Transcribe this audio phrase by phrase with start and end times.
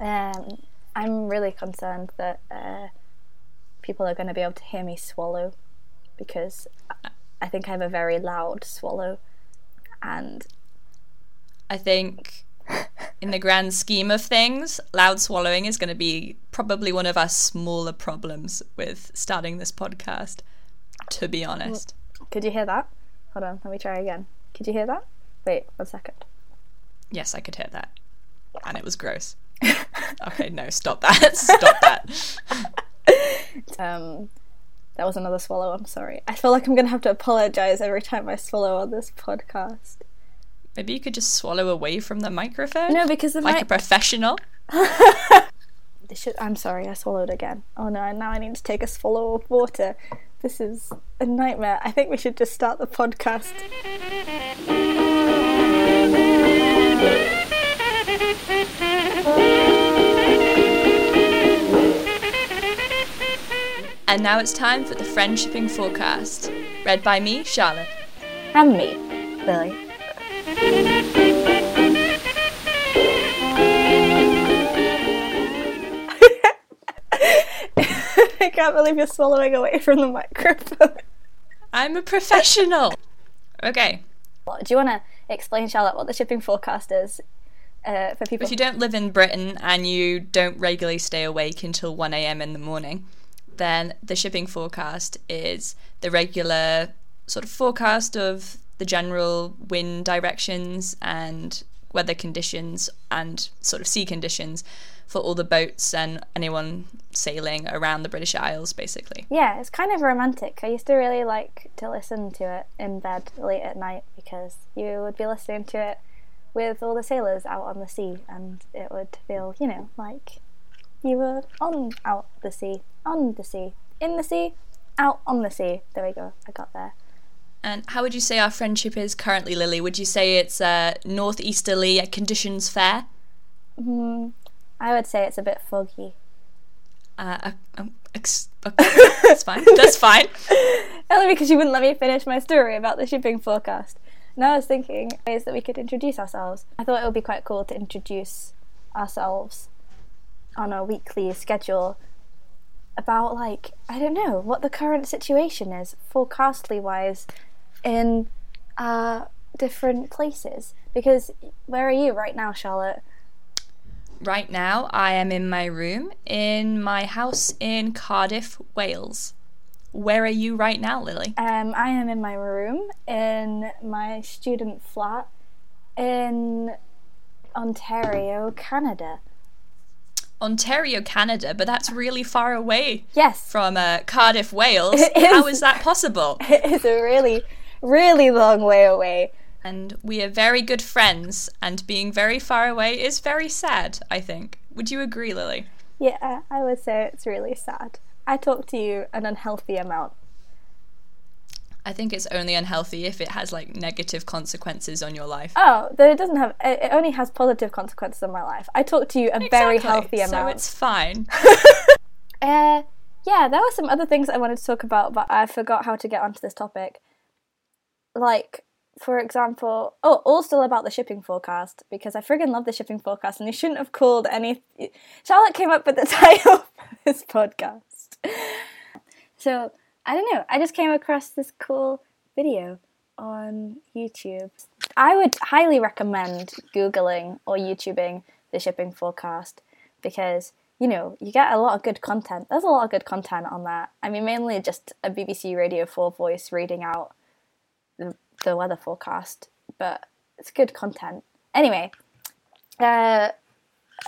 [0.00, 0.62] Um,
[0.96, 2.88] I'm really concerned that uh,
[3.82, 5.52] people are going to be able to hear me swallow
[6.16, 6.66] because
[7.40, 9.18] I think I have a very loud swallow,
[10.02, 10.46] and
[11.68, 12.44] I think
[13.20, 17.16] in the grand scheme of things, loud swallowing is going to be probably one of
[17.16, 20.40] our smaller problems with starting this podcast,
[21.10, 21.94] to be honest.
[22.30, 22.88] could you hear that?
[23.32, 24.26] Hold on, let me try again.
[24.54, 25.06] Could you hear that?
[25.46, 26.16] Wait, one second.
[27.10, 27.90] Yes, I could hear that.
[28.64, 29.36] And it was gross.
[30.28, 31.36] okay, no, stop that.
[31.36, 32.36] stop that.
[33.78, 34.28] Um,
[34.96, 35.72] that was another swallow.
[35.72, 36.20] I'm sorry.
[36.28, 39.96] I feel like I'm gonna have to apologize every time I swallow on this podcast.
[40.76, 42.92] Maybe you could just swallow away from the microphone?
[42.92, 44.38] No, because the like a professional?
[46.08, 47.64] This should- I'm sorry, I swallowed again.
[47.76, 49.96] Oh no, now I need to take a swallow of water.
[50.42, 51.80] This is a nightmare.
[51.82, 53.52] I think we should just start the podcast.
[64.10, 66.50] And now it's time for the Friendshipping Forecast,
[66.84, 67.86] read by me, Charlotte.
[68.54, 68.96] And me,
[69.46, 69.70] Lily.
[78.40, 80.96] I can't believe you're swallowing away from the microphone.
[81.72, 82.92] I'm a professional.
[83.62, 84.02] okay,
[84.44, 87.20] Do you want to explain, Charlotte, what the shipping forecast is
[87.84, 88.44] uh, for people?
[88.44, 92.52] if you don't live in Britain and you don't regularly stay awake until 1am in
[92.54, 93.04] the morning,
[93.60, 96.88] then the shipping forecast is the regular
[97.26, 104.06] sort of forecast of the general wind directions and weather conditions and sort of sea
[104.06, 104.64] conditions
[105.06, 109.26] for all the boats and anyone sailing around the British Isles, basically.
[109.28, 110.60] Yeah, it's kind of romantic.
[110.62, 114.54] I used to really like to listen to it in bed late at night because
[114.76, 115.98] you would be listening to it
[116.54, 120.38] with all the sailors out on the sea, and it would feel, you know, like
[121.02, 124.54] you were on out the sea, on the sea, in the sea,
[124.98, 125.82] out on the sea.
[125.94, 126.32] There we go.
[126.46, 126.94] I got there.
[127.62, 129.80] And how would you say our friendship is currently, Lily?
[129.80, 133.06] Would you say it's uh, northeasterly conditions fair?
[133.78, 134.32] Mm,
[134.80, 136.14] I would say it's a bit foggy.
[137.18, 138.88] Uh, uh, um, ex- okay,
[139.24, 139.62] that's fine.
[139.76, 140.26] That's fine.
[141.10, 143.98] Only because you wouldn't let me finish my story about the shipping forecast.
[144.36, 146.64] Now I was thinking ways that we could introduce ourselves.
[146.78, 148.54] I thought it would be quite cool to introduce
[148.96, 149.68] ourselves
[150.56, 151.98] on a weekly schedule
[153.00, 157.26] about like I don't know what the current situation is forecastly wise
[157.82, 158.28] in
[158.78, 159.24] uh
[159.58, 160.74] different places.
[160.94, 161.30] Because
[161.66, 163.02] where are you right now, Charlotte?
[164.20, 169.34] Right now, I am in my room in my house in Cardiff, Wales.
[169.92, 171.34] Where are you right now, Lily?
[171.36, 175.26] Um, I am in my room in my student flat
[175.96, 176.74] in
[177.56, 179.20] Ontario, Canada.
[180.42, 185.00] Ontario, Canada, but that's really far away Yes, from uh, Cardiff, Wales.
[185.00, 185.26] It is.
[185.26, 186.36] How is that possible?
[186.40, 187.42] it is a really,
[187.82, 189.32] really long way away.
[189.62, 194.20] And we are very good friends, and being very far away is very sad, I
[194.20, 194.58] think.
[194.74, 195.66] Would you agree, Lily?
[195.98, 197.98] Yeah, I would say it's really sad.
[198.26, 200.12] I talk to you an unhealthy amount.
[201.90, 205.52] I think it's only unhealthy if it has like negative consequences on your life.
[205.56, 206.54] Oh, then it doesn't have.
[206.62, 208.68] It only has positive consequences on my life.
[208.76, 210.30] I talk to you a very healthy amount.
[210.30, 211.26] So it's fine.
[212.42, 212.84] Uh,
[213.26, 215.94] yeah, there were some other things I wanted to talk about, but I forgot how
[215.94, 217.00] to get onto this topic.
[218.14, 218.64] Like,
[218.98, 222.98] for example, oh, all still about the shipping forecast because I friggin' love the shipping
[222.98, 224.62] forecast, and you shouldn't have called any.
[225.22, 226.66] Charlotte came up with the title of
[227.04, 228.16] this podcast.
[229.36, 229.72] So
[230.10, 230.44] I don't know.
[230.48, 232.02] I just came across this cool
[232.34, 232.80] video
[233.16, 234.50] on YouTube.
[234.96, 239.62] I would highly recommend googling or YouTubing the shipping forecast
[240.02, 242.48] because you know you get a lot of good content.
[242.50, 243.90] There's a lot of good content on that.
[244.02, 247.14] I mean, mainly just a BBC Radio Four voice reading out
[247.96, 250.06] the, the weather forecast, but
[250.38, 251.22] it's good content.
[251.54, 251.92] Anyway,
[252.80, 253.28] uh,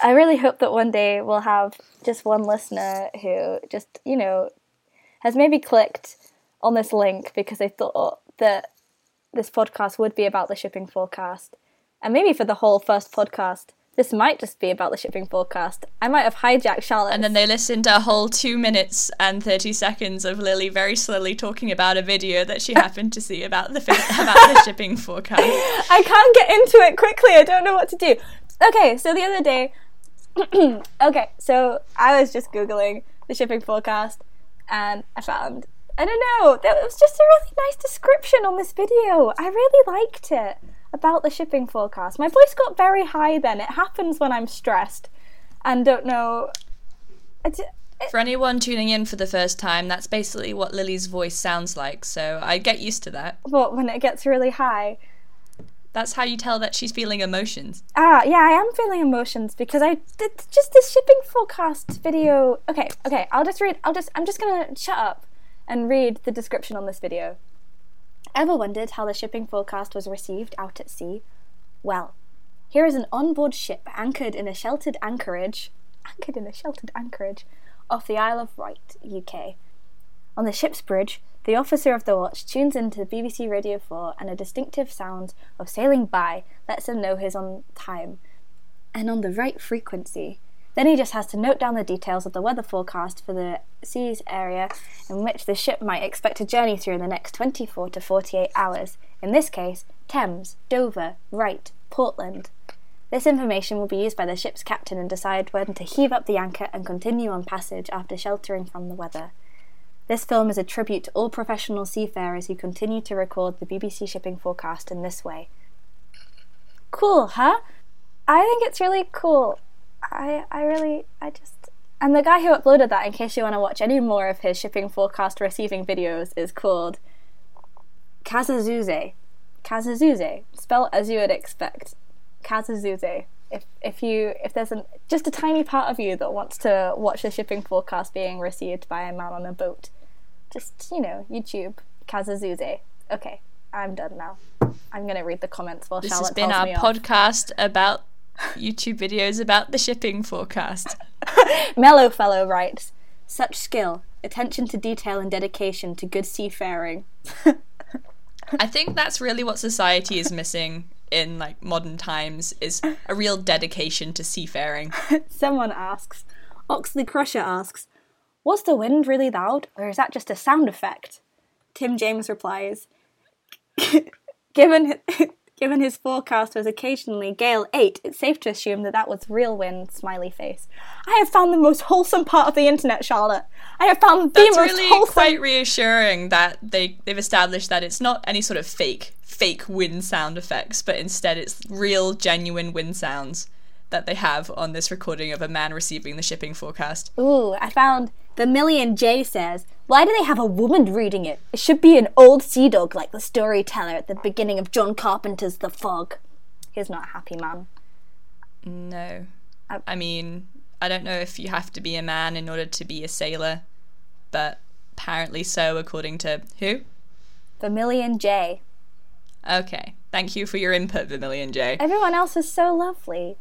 [0.03, 1.75] I really hope that one day we'll have
[2.05, 4.51] just one listener who just you know
[5.23, 6.17] has maybe clicked
[6.61, 8.71] on this link because they thought that
[9.33, 11.57] this podcast would be about the shipping forecast.
[12.03, 15.85] And maybe for the whole first podcast, this might just be about the shipping forecast.
[16.01, 17.13] I might have hijacked Charlotte.
[17.13, 20.97] And then they listened to a whole two minutes and thirty seconds of Lily very
[20.97, 23.81] slowly talking about a video that she happened to see about the
[24.21, 25.43] about the shipping forecast.
[25.43, 27.35] I can't get into it quickly.
[27.35, 28.17] I don't know what to do.
[28.67, 29.73] Okay, so the other day,
[31.03, 34.23] okay, so I was just googling the shipping forecast,
[34.71, 35.67] and I found
[35.99, 36.59] I don't know.
[36.63, 39.33] There was just a really nice description on this video.
[39.39, 40.57] I really liked it
[40.93, 42.19] about the shipping forecast.
[42.19, 43.61] My voice got very high then.
[43.61, 45.11] It happens when I'm stressed.
[45.65, 46.51] and don't know.
[47.45, 47.61] It's,
[48.11, 52.05] For anyone tuning in for the first time, that's basically what Lily's voice sounds like,
[52.05, 53.39] so I get used to that.
[53.43, 54.99] what when it gets really high.
[55.93, 57.85] That's how you tell that she's feeling emotions.
[57.95, 62.61] Ah, yeah, I am feeling emotions because I did just this shipping forecast video.
[62.69, 63.79] Okay, okay, I'll just read.
[63.85, 64.09] I'll just.
[64.15, 65.27] I'm just gonna shut up
[65.69, 67.37] and read the description on this video.
[68.35, 71.23] Ever wondered how the shipping forecast was received out at sea?
[71.83, 72.15] Well,
[72.69, 75.71] here is an onboard ship anchored in a sheltered anchorage.
[76.07, 77.45] Anchored in a sheltered anchorage
[77.91, 79.57] off the Isle of Wight, UK.
[80.37, 84.31] On the ship's bridge, the officer of the watch tunes into BBC Radio 4 and
[84.31, 88.19] a distinctive sound of sailing by lets him know he's on time
[88.95, 90.39] and on the right frequency.
[90.75, 93.61] Then he just has to note down the details of the weather forecast for the
[93.85, 94.71] seas area
[95.11, 98.49] in which the ship might expect to journey through in the next 24 to 48
[98.55, 98.97] hours.
[99.21, 102.51] In this case, Thames, Dover, Wight, Portland.
[103.11, 106.25] This information will be used by the ship's captain and decide when to heave up
[106.25, 109.33] the anchor and continue on passage after sheltering from the weather.
[110.13, 114.07] This film is a tribute to all professional seafarers who continue to record the BBC
[114.07, 115.49] shipping forecast in this way.
[116.91, 117.61] Cool, huh?
[118.29, 119.59] I think it's really cool.
[120.03, 123.55] I I really I just and the guy who uploaded that, in case you want
[123.55, 126.99] to watch any more of his shipping forecast receiving videos, is called
[128.23, 129.15] Kazazuze.
[129.65, 131.95] Kazazuze, spelled as you would expect.
[132.45, 133.25] Kazazuze.
[133.51, 136.93] If if you if there's an just a tiny part of you that wants to
[136.99, 139.89] watch the shipping forecast being received by a man on a boat,
[140.53, 141.79] just you know YouTube
[142.09, 142.81] Kazazuze.
[143.11, 143.41] Okay,
[143.73, 144.37] I'm done now.
[144.93, 146.77] I'm gonna read the comments while This Charlotte has been our off.
[146.97, 148.03] podcast about
[148.55, 150.97] YouTube videos about the shipping forecast.
[151.77, 152.93] Mellow Fellow writes,
[153.27, 157.05] such skill, attention to detail, and dedication to good seafaring.
[158.59, 163.37] I think that's really what society is missing in like modern times is a real
[163.37, 164.93] dedication to seafaring.
[165.29, 166.25] Someone asks,
[166.69, 167.87] Oxley Crusher asks,
[168.45, 171.21] Was the wind really loud, or is that just a sound effect?
[171.75, 172.89] Tim James replies,
[174.55, 174.95] Given
[175.61, 179.57] given his forecast was occasionally gale 8, it's safe to assume that that was real
[179.57, 180.67] wind, smiley face.
[181.07, 183.45] I have found the most wholesome part of the internet, Charlotte.
[183.79, 185.13] I have found the That's most really wholesome.
[185.13, 190.05] quite reassuring that they they've established that it's not any sort of fake fake wind
[190.05, 193.49] sound effects, but instead it's real genuine wind sounds
[193.91, 197.13] that they have on this recording of a man receiving the shipping forecast.
[197.21, 201.41] Ooh, I found Vermilion J says, Why do they have a woman reading it?
[201.53, 204.95] It should be an old sea dog like the storyteller at the beginning of John
[204.95, 206.17] Carpenter's The Fog.
[206.73, 207.67] He's not a happy man.
[208.65, 209.27] No.
[209.69, 210.49] I- I mean,
[210.81, 213.09] I don't know if you have to be a man in order to be a
[213.09, 213.63] sailor,
[214.31, 214.59] but
[214.93, 216.81] apparently so according to who?
[217.61, 218.61] Vermilion J.
[219.49, 219.95] Okay.
[220.11, 221.77] Thank you for your input, Vermilion J.
[221.81, 223.37] Everyone else is so lovely.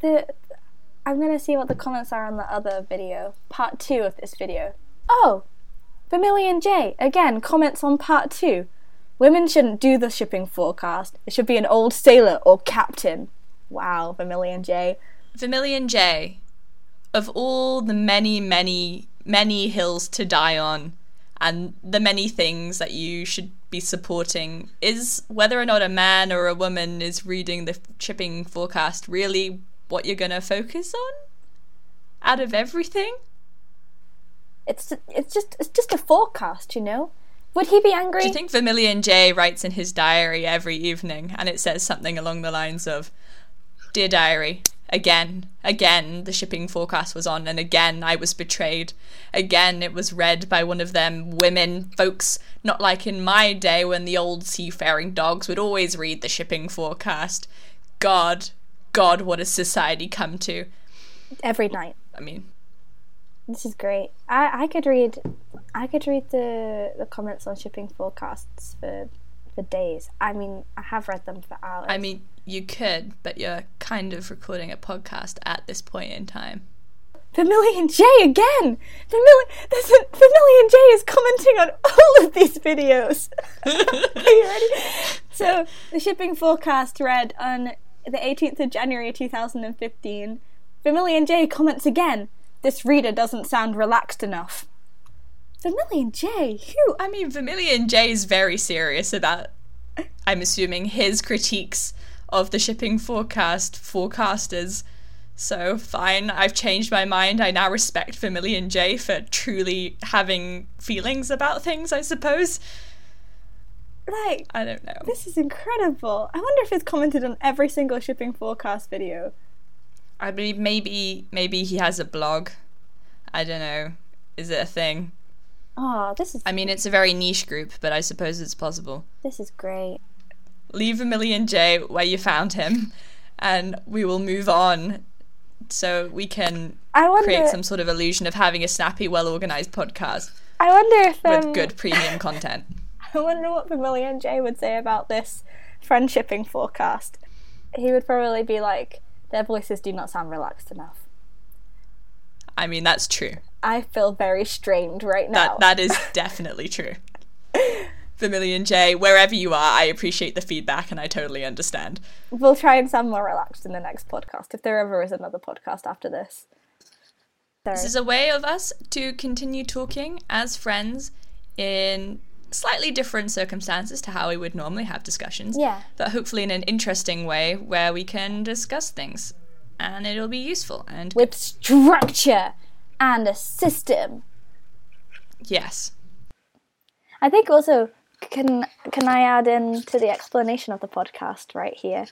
[0.00, 0.26] The
[1.04, 3.34] I'm gonna see what the comments are on the other video.
[3.48, 4.74] Part two of this video.
[5.08, 5.44] Oh!
[6.10, 8.68] Vermilion J again comments on part two.
[9.18, 11.18] Women shouldn't do the shipping forecast.
[11.26, 13.28] It should be an old sailor or captain.
[13.68, 14.98] Wow, Vermilion J.
[15.34, 16.38] Vermilion J,
[17.14, 20.92] of all the many, many, many hills to die on,
[21.40, 26.32] and the many things that you should be supporting, is whether or not a man
[26.32, 29.60] or a woman is reading the shipping forecast really
[29.92, 31.12] what you're going to focus on?
[32.22, 33.14] Out of everything?
[34.66, 37.10] It's it's just it's just a forecast, you know.
[37.54, 38.22] Would he be angry?
[38.22, 42.16] Do you think Vermilion J writes in his diary every evening and it says something
[42.16, 43.10] along the lines of
[43.92, 48.94] Dear diary, again, again the shipping forecast was on and again I was betrayed.
[49.34, 53.84] Again it was read by one of them women folks, not like in my day
[53.84, 57.46] when the old seafaring dogs would always read the shipping forecast.
[57.98, 58.50] God,
[58.92, 60.66] God, what has society come to?
[61.42, 61.96] Every night.
[62.16, 62.44] I mean,
[63.48, 64.10] This is great.
[64.28, 65.18] I, I could read
[65.74, 69.08] I could read the the comments on shipping forecasts for
[69.54, 70.10] for days.
[70.20, 71.86] I mean, I have read them for hours.
[71.88, 76.26] I mean, you could, but you're kind of recording a podcast at this point in
[76.26, 76.62] time.
[77.34, 78.76] Vermilion J again.
[79.08, 83.30] Vermilion, there's a, Vermilion J is commenting on all of these videos.
[83.66, 84.66] Are you ready?
[85.34, 87.72] So the shipping forecast read on
[88.04, 90.40] the 18th of January 2015.
[90.82, 92.28] Vermilion J comments again.
[92.62, 94.66] This reader doesn't sound relaxed enough.
[95.62, 96.96] Vermilion J, who?
[96.98, 99.48] I mean, Vermilion J is very serious about,
[100.26, 101.92] I'm assuming, his critiques
[102.28, 104.82] of the shipping forecast forecasters.
[105.36, 107.40] So, fine, I've changed my mind.
[107.40, 112.58] I now respect Vermilion J for truly having feelings about things, I suppose.
[114.26, 115.00] Like, I don't know.
[115.04, 116.30] this is incredible.
[116.34, 119.32] I wonder if he's commented on every single shipping forecast video.
[120.20, 122.50] I believe maybe maybe he has a blog.
[123.34, 123.92] I don't know.
[124.36, 125.12] Is it a thing?
[125.76, 129.04] Oh, this is I mean, it's a very niche group, but I suppose it's possible.
[129.22, 129.98] this is great.
[130.72, 132.92] Leave Vermilion J where you found him,
[133.38, 135.04] and we will move on
[135.68, 137.24] so we can I wonder.
[137.24, 141.22] create some sort of illusion of having a snappy, well organized podcast I wonder if
[141.24, 142.64] with um, good premium content.
[143.14, 145.44] I wonder what Vermilion J would say about this
[145.86, 147.18] friendshipping forecast.
[147.76, 149.00] He would probably be like,
[149.30, 151.08] "Their voices do not sound relaxed enough."
[152.56, 153.36] I mean, that's true.
[153.62, 155.56] I feel very strained right now.
[155.58, 156.94] That that is definitely true.
[158.16, 161.98] Vermilion J, wherever you are, I appreciate the feedback and I totally understand.
[162.30, 165.40] We'll try and sound more relaxed in the next podcast if there ever is another
[165.40, 166.46] podcast after this.
[167.64, 171.10] This is a way of us to continue talking as friends
[171.56, 172.20] in
[172.52, 175.56] slightly different circumstances to how we would normally have discussions.
[175.58, 175.82] Yeah.
[175.96, 179.34] But hopefully in an interesting way where we can discuss things
[179.80, 182.52] and it'll be useful and With structure
[183.00, 184.22] and a system.
[185.44, 185.92] yes.
[187.20, 187.90] I think also
[188.20, 192.06] can can I add in to the explanation of the podcast right here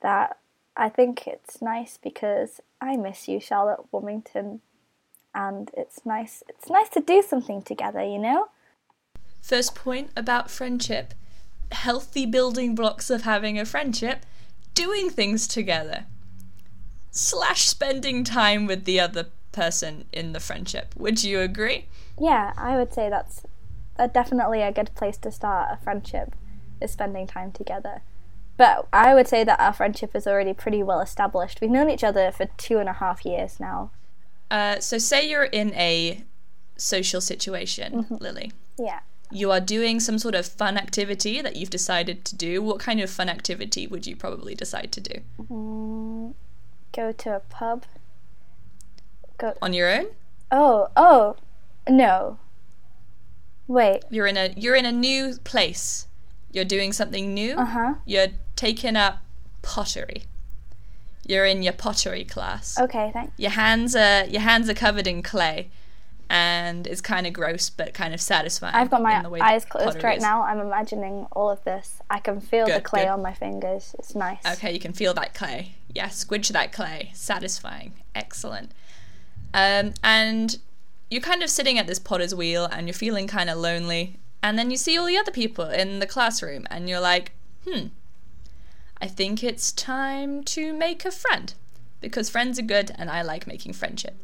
[0.00, 0.38] that
[0.76, 4.60] I think it's nice because I miss you, Charlotte Wilmington,
[5.34, 8.48] and it's nice it's nice to do something together, you know?
[9.52, 11.12] First point about friendship
[11.72, 14.24] healthy building blocks of having a friendship,
[14.72, 16.06] doing things together,
[17.10, 20.94] slash spending time with the other person in the friendship.
[20.96, 21.84] Would you agree?
[22.18, 23.42] Yeah, I would say that's
[23.98, 26.34] uh, definitely a good place to start a friendship
[26.80, 28.00] is spending time together.
[28.56, 31.60] But I would say that our friendship is already pretty well established.
[31.60, 33.90] We've known each other for two and a half years now.
[34.50, 36.24] Uh, so, say you're in a
[36.78, 38.52] social situation, Lily.
[38.78, 39.00] Yeah.
[39.32, 42.62] You are doing some sort of fun activity that you've decided to do.
[42.62, 45.20] What kind of fun activity would you probably decide to do?
[45.40, 46.34] Mm,
[46.92, 47.84] go to a pub.
[49.38, 49.54] Go.
[49.62, 50.06] On your own?
[50.50, 51.36] Oh, oh,
[51.88, 52.38] no.
[53.66, 54.02] Wait.
[54.10, 56.06] You're in a you're in a new place.
[56.52, 57.54] You're doing something new.
[57.54, 57.94] Uh huh.
[58.04, 59.22] You're taking up
[59.62, 60.24] pottery.
[61.26, 62.78] You're in your pottery class.
[62.78, 63.32] Okay, thanks.
[63.38, 65.70] Your hands are your hands are covered in clay,
[66.30, 68.74] and it's kind of gross but kind of satisfying.
[68.74, 70.22] I've got my in the way eyes closed right is.
[70.22, 70.42] now.
[70.42, 72.00] I'm imagining all of this.
[72.10, 73.10] I can feel the clay good.
[73.10, 73.94] on my fingers.
[73.98, 74.38] It's nice.
[74.54, 75.74] Okay, you can feel that clay.
[75.94, 77.10] Yeah, squidge that clay.
[77.14, 77.92] Satisfying.
[78.14, 78.72] Excellent.
[79.54, 80.58] Um, and
[81.10, 84.16] you're kind of sitting at this potter's wheel and you're feeling kind of lonely.
[84.42, 87.32] And then you see all the other people in the classroom and you're like,
[87.68, 87.88] hmm,
[89.00, 91.52] I think it's time to make a friend.
[92.00, 94.14] Because friends are good and I like making friendship.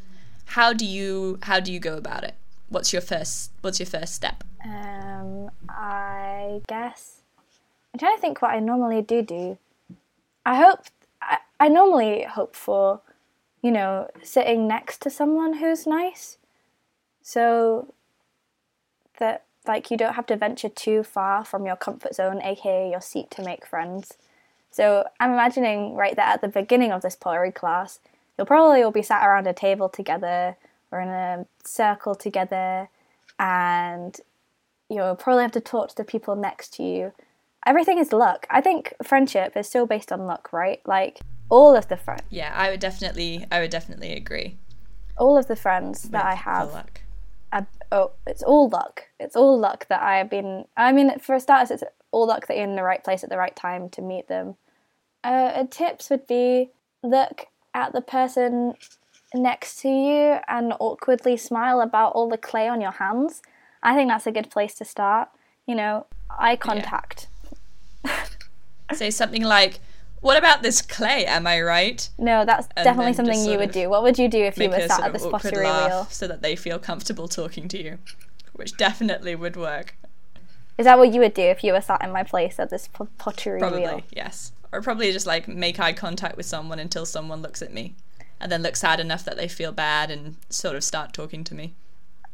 [0.48, 2.34] How do you how do you go about it?
[2.68, 4.44] What's your first what's your first step?
[4.64, 7.22] Um, I guess
[7.92, 9.22] I'm trying to think what I normally do.
[9.22, 9.58] Do
[10.46, 10.80] I hope
[11.20, 13.00] I, I normally hope for,
[13.62, 16.38] you know, sitting next to someone who's nice,
[17.22, 17.92] so
[19.18, 23.02] that like you don't have to venture too far from your comfort zone, aka your
[23.02, 24.16] seat, to make friends.
[24.70, 28.00] So I'm imagining right there at the beginning of this pottery class,
[28.38, 30.56] you'll probably all be sat around a table together
[30.92, 32.88] or in a circle together,
[33.38, 34.18] and
[34.88, 37.12] you'll probably have to talk to the people next to you.
[37.66, 38.46] Everything is luck.
[38.48, 40.80] I think friendship is still based on luck, right?
[40.86, 41.18] Like
[41.50, 44.56] all of the friends, Yeah, I would definitely I would definitely agree.
[45.18, 47.00] all of the friends that I have, luck.
[47.52, 49.04] I, oh, it's all luck.
[49.18, 50.66] It's all luck that I have been.
[50.76, 53.30] I mean, for a starters, it's all luck that you're in the right place at
[53.30, 54.56] the right time to meet them.
[55.24, 56.70] Uh, tips would be
[57.02, 58.74] look at the person
[59.34, 63.42] next to you and awkwardly smile about all the clay on your hands.
[63.82, 65.28] I think that's a good place to start.
[65.66, 67.28] You know, eye contact.
[68.92, 69.80] Say something like,
[70.20, 71.26] "What about this clay?
[71.26, 73.90] Am I right?" No, that's And definitely something you would do.
[73.90, 76.06] What would you do if you were sat at this pottery wheel?
[76.10, 77.98] so that they feel comfortable talking to you,
[78.54, 79.94] which definitely would work.
[80.78, 82.88] Is that what you would do if you were sat in my place at this
[83.18, 84.02] pottery Probably wheel?
[84.10, 87.94] yes, or probably just like make eye contact with someone until someone looks at me,
[88.40, 91.54] and then look sad enough that they feel bad and sort of start talking to
[91.54, 91.74] me.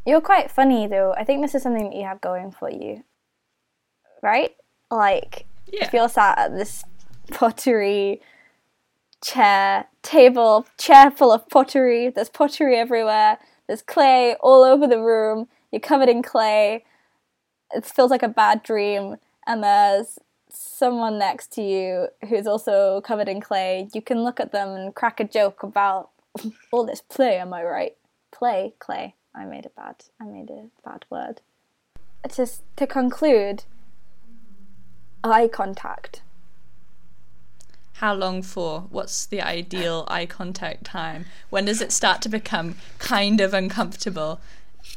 [0.07, 1.15] You're quite funny though.
[1.17, 3.05] I think this is something that you have going for you.
[4.23, 4.55] Right?
[4.91, 5.87] Like Yeah.
[5.87, 6.85] if you're sat at this
[7.31, 8.21] pottery
[9.23, 15.49] chair, table, chair full of pottery, there's pottery everywhere, there's clay all over the room,
[15.73, 16.85] you're covered in clay,
[17.75, 20.19] it feels like a bad dream, and there's
[20.55, 24.95] someone next to you who's also covered in clay, you can look at them and
[24.95, 26.11] crack a joke about
[26.73, 27.97] all this play, am I right?
[28.33, 29.15] Play, clay.
[29.35, 31.41] I made a bad I made a bad word.
[32.35, 33.65] Just to conclude,
[35.23, 36.23] eye contact.
[37.95, 38.83] how long for?
[38.91, 41.27] What's the ideal eye contact time?
[41.51, 44.41] When does it start to become kind of uncomfortable?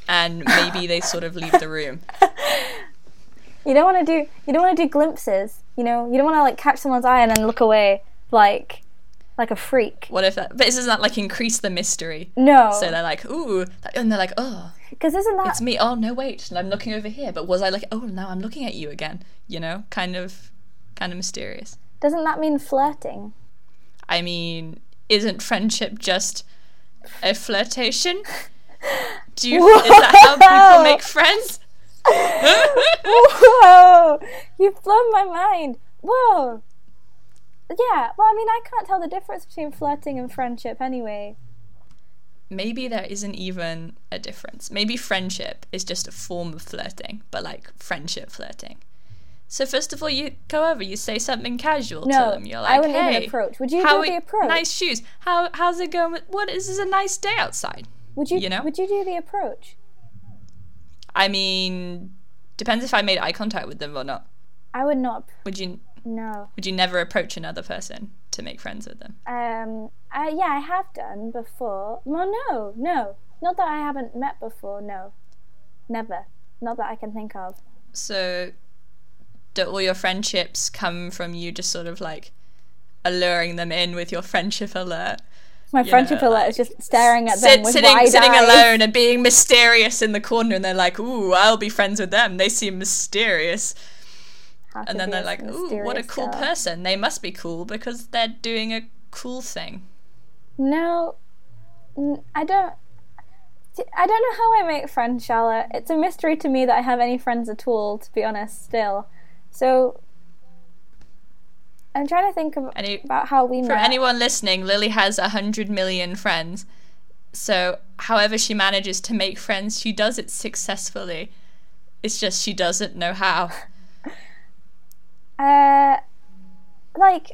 [0.07, 2.01] And maybe they sort of leave the room.
[3.67, 5.59] You don't want to do you don't want to do glimpses.
[5.75, 8.81] You know, you don't want to like catch someone's eye and then look away like
[9.37, 10.07] like a freak.
[10.09, 10.57] What if that?
[10.57, 12.31] But doesn't that like increase the mystery?
[12.35, 15.77] No, So they're like, ooh, and they're like, oh, because isn't that it's me.
[15.77, 17.31] Oh no, wait, and I'm looking over here.
[17.31, 19.21] But was I like, oh, now I'm looking at you again?
[19.47, 20.49] You know, kind of,
[20.95, 21.77] kind of mysterious.
[21.99, 23.33] doesn't that mean flirting?
[24.09, 26.43] I mean, isn't friendship just
[27.21, 28.23] a flirtation?
[29.35, 29.67] Do you?
[29.67, 30.35] Is that how
[30.77, 31.59] people make friends?
[33.05, 34.19] Whoa!
[34.59, 35.77] You've blown my mind.
[36.01, 36.61] Whoa.
[37.69, 41.35] Yeah, well, I mean, I can't tell the difference between flirting and friendship anyway.
[42.49, 44.71] Maybe there isn't even a difference.
[44.71, 48.77] Maybe friendship is just a form of flirting, but like friendship flirting.
[49.49, 52.45] So first of all, you go over, you say something casual No, to them.
[52.45, 53.59] You're like, I wouldn't hey, even approach.
[53.59, 54.47] Would you how do the approach?
[54.47, 55.01] Nice shoes.
[55.19, 56.13] How how's it going?
[56.13, 56.79] With, what is this?
[56.79, 57.87] A nice day outside.
[58.15, 58.39] Would you?
[58.39, 58.61] you know?
[58.63, 59.77] Would you do the approach?
[61.15, 62.15] I mean,
[62.57, 64.27] depends if I made eye contact with them or not.
[64.73, 65.29] I would not.
[65.45, 66.49] Would you No.
[66.55, 69.15] would you never approach another person to make friends with them?
[69.25, 69.89] Um.
[70.11, 72.01] I, yeah, I have done before.
[72.05, 74.81] Well, no, no, not that I haven't met before.
[74.81, 75.11] No,
[75.89, 76.25] never.
[76.61, 77.61] Not that I can think of.
[77.91, 78.51] So,
[79.53, 82.31] do all your friendships come from you just sort of like
[83.03, 85.17] alluring them in with your friendship alert?
[85.73, 88.31] My You friendship know, alert is just staring at Sit- them with sitting wide sitting
[88.31, 88.41] eyes.
[88.49, 92.09] alone and being mysterious in the corner, and they're like, "Ooh, I'll be friends with
[92.11, 92.37] them.
[92.37, 93.75] They seem mysterious."
[94.73, 96.83] How And then they're like, "Ooh, what a cool girl." person!
[96.83, 99.85] They must be cool because they're doing a cool thing."
[100.57, 101.15] No,
[102.33, 102.73] I don't.
[103.95, 105.67] I don't know how I make friends, Charlotte.
[105.71, 108.63] It's a mystery to me that I have any friends at all, to be honest,
[108.63, 109.07] still.
[109.51, 109.99] So,
[111.97, 113.71] I'm trying to think of, Any about how we met.
[113.71, 116.65] For anyone listening, Lily has a hundred million friends.
[117.33, 121.31] So, however she manages to make friends, she does it successfully.
[122.03, 123.49] It's just she doesn't know how.
[125.39, 125.97] Uh,
[126.97, 127.33] like,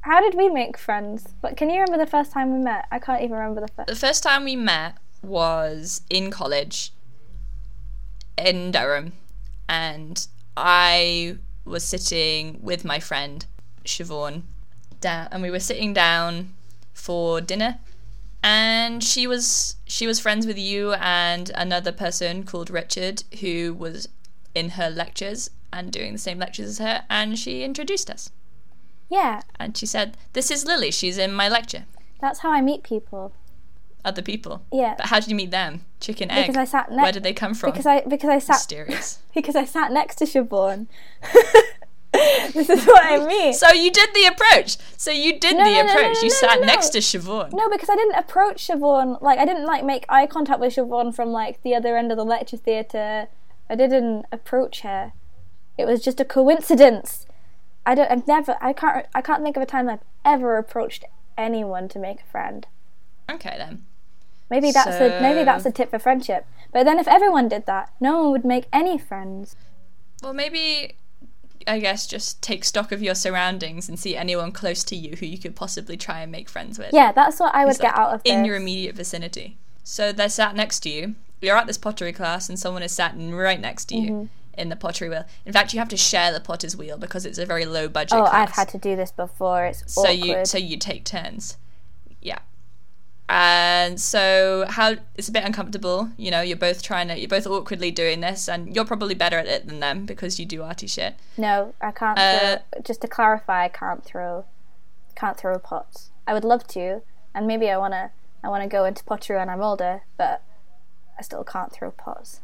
[0.00, 1.34] how did we make friends?
[1.42, 2.86] But can you remember the first time we met?
[2.90, 3.88] I can't even remember the first.
[3.88, 6.94] The first time we met was in college
[8.38, 9.12] in Durham,
[9.68, 13.44] and I was sitting with my friend
[13.86, 14.42] Siobhan
[15.00, 16.52] down, and we were sitting down
[16.92, 17.78] for dinner.
[18.42, 24.08] And she was she was friends with you and another person called Richard who was
[24.54, 28.30] in her lectures and doing the same lectures as her, and she introduced us.
[29.08, 30.90] Yeah, And she said, "This is Lily.
[30.90, 31.84] She's in my lecture."
[32.18, 33.32] that's how I meet people.
[34.04, 34.62] Other people.
[34.72, 35.82] Yeah, But how did you meet them?
[36.00, 36.46] Chicken egg.
[36.46, 37.02] because I sat next.
[37.02, 37.72] Where did they come from?
[37.72, 39.18] Because I because I sat Mysterious.
[39.34, 40.86] because I sat next to Siobhan.
[42.52, 43.52] this is what I mean.
[43.52, 44.76] so you did the approach.
[44.96, 46.16] So you did No, the no, approach.
[46.16, 47.52] no, you sat next to Siobhan.
[47.52, 49.20] No, because I didn't approach Siobhan.
[49.22, 52.16] Like I didn't like make eye contact with Siobhan from like the other end of
[52.16, 53.28] the lecture theatre.
[53.68, 55.12] I didn't approach her.
[55.78, 57.26] It was just a coincidence.
[57.84, 58.10] I don't.
[58.10, 58.56] I've never.
[58.60, 59.06] I can't.
[59.14, 61.04] I can't think of a time I've ever approached
[61.36, 62.66] anyone to make a friend.
[63.30, 63.84] Okay then.
[64.48, 66.46] Maybe that's a maybe that's a tip for friendship.
[66.72, 69.56] But then if everyone did that, no one would make any friends.
[70.22, 70.94] Well, maybe
[71.66, 75.26] I guess just take stock of your surroundings and see anyone close to you who
[75.26, 76.90] you could possibly try and make friends with.
[76.92, 78.32] Yeah, that's what I would get like, out of this.
[78.32, 79.56] in your immediate vicinity.
[79.84, 81.14] So they're sat next to you.
[81.40, 84.60] You're at this pottery class, and someone is sat right next to you Mm-hmm.
[84.60, 85.24] in the pottery wheel.
[85.44, 88.18] In fact, you have to share the potter's wheel because it's a very low budget.
[88.18, 88.48] oh, class.
[88.50, 89.66] I've had to do this before.
[89.66, 90.18] It's so awkward.
[90.38, 91.56] you so you take turns
[92.22, 92.38] yeah
[93.28, 97.46] and so how it's a bit uncomfortable you know you're both trying to you're both
[97.46, 100.86] awkwardly doing this and you're probably better at it than them because you do arty
[100.86, 102.18] shit No, I can't.
[102.18, 104.44] Uh, throw, just to clarify, I can't throw,
[105.16, 106.10] can't throw pots.
[106.26, 107.02] I would love to,
[107.34, 108.10] and maybe I wanna,
[108.44, 110.42] I wanna go into pottery when I'm older, but
[111.18, 112.40] I still can't throw pots.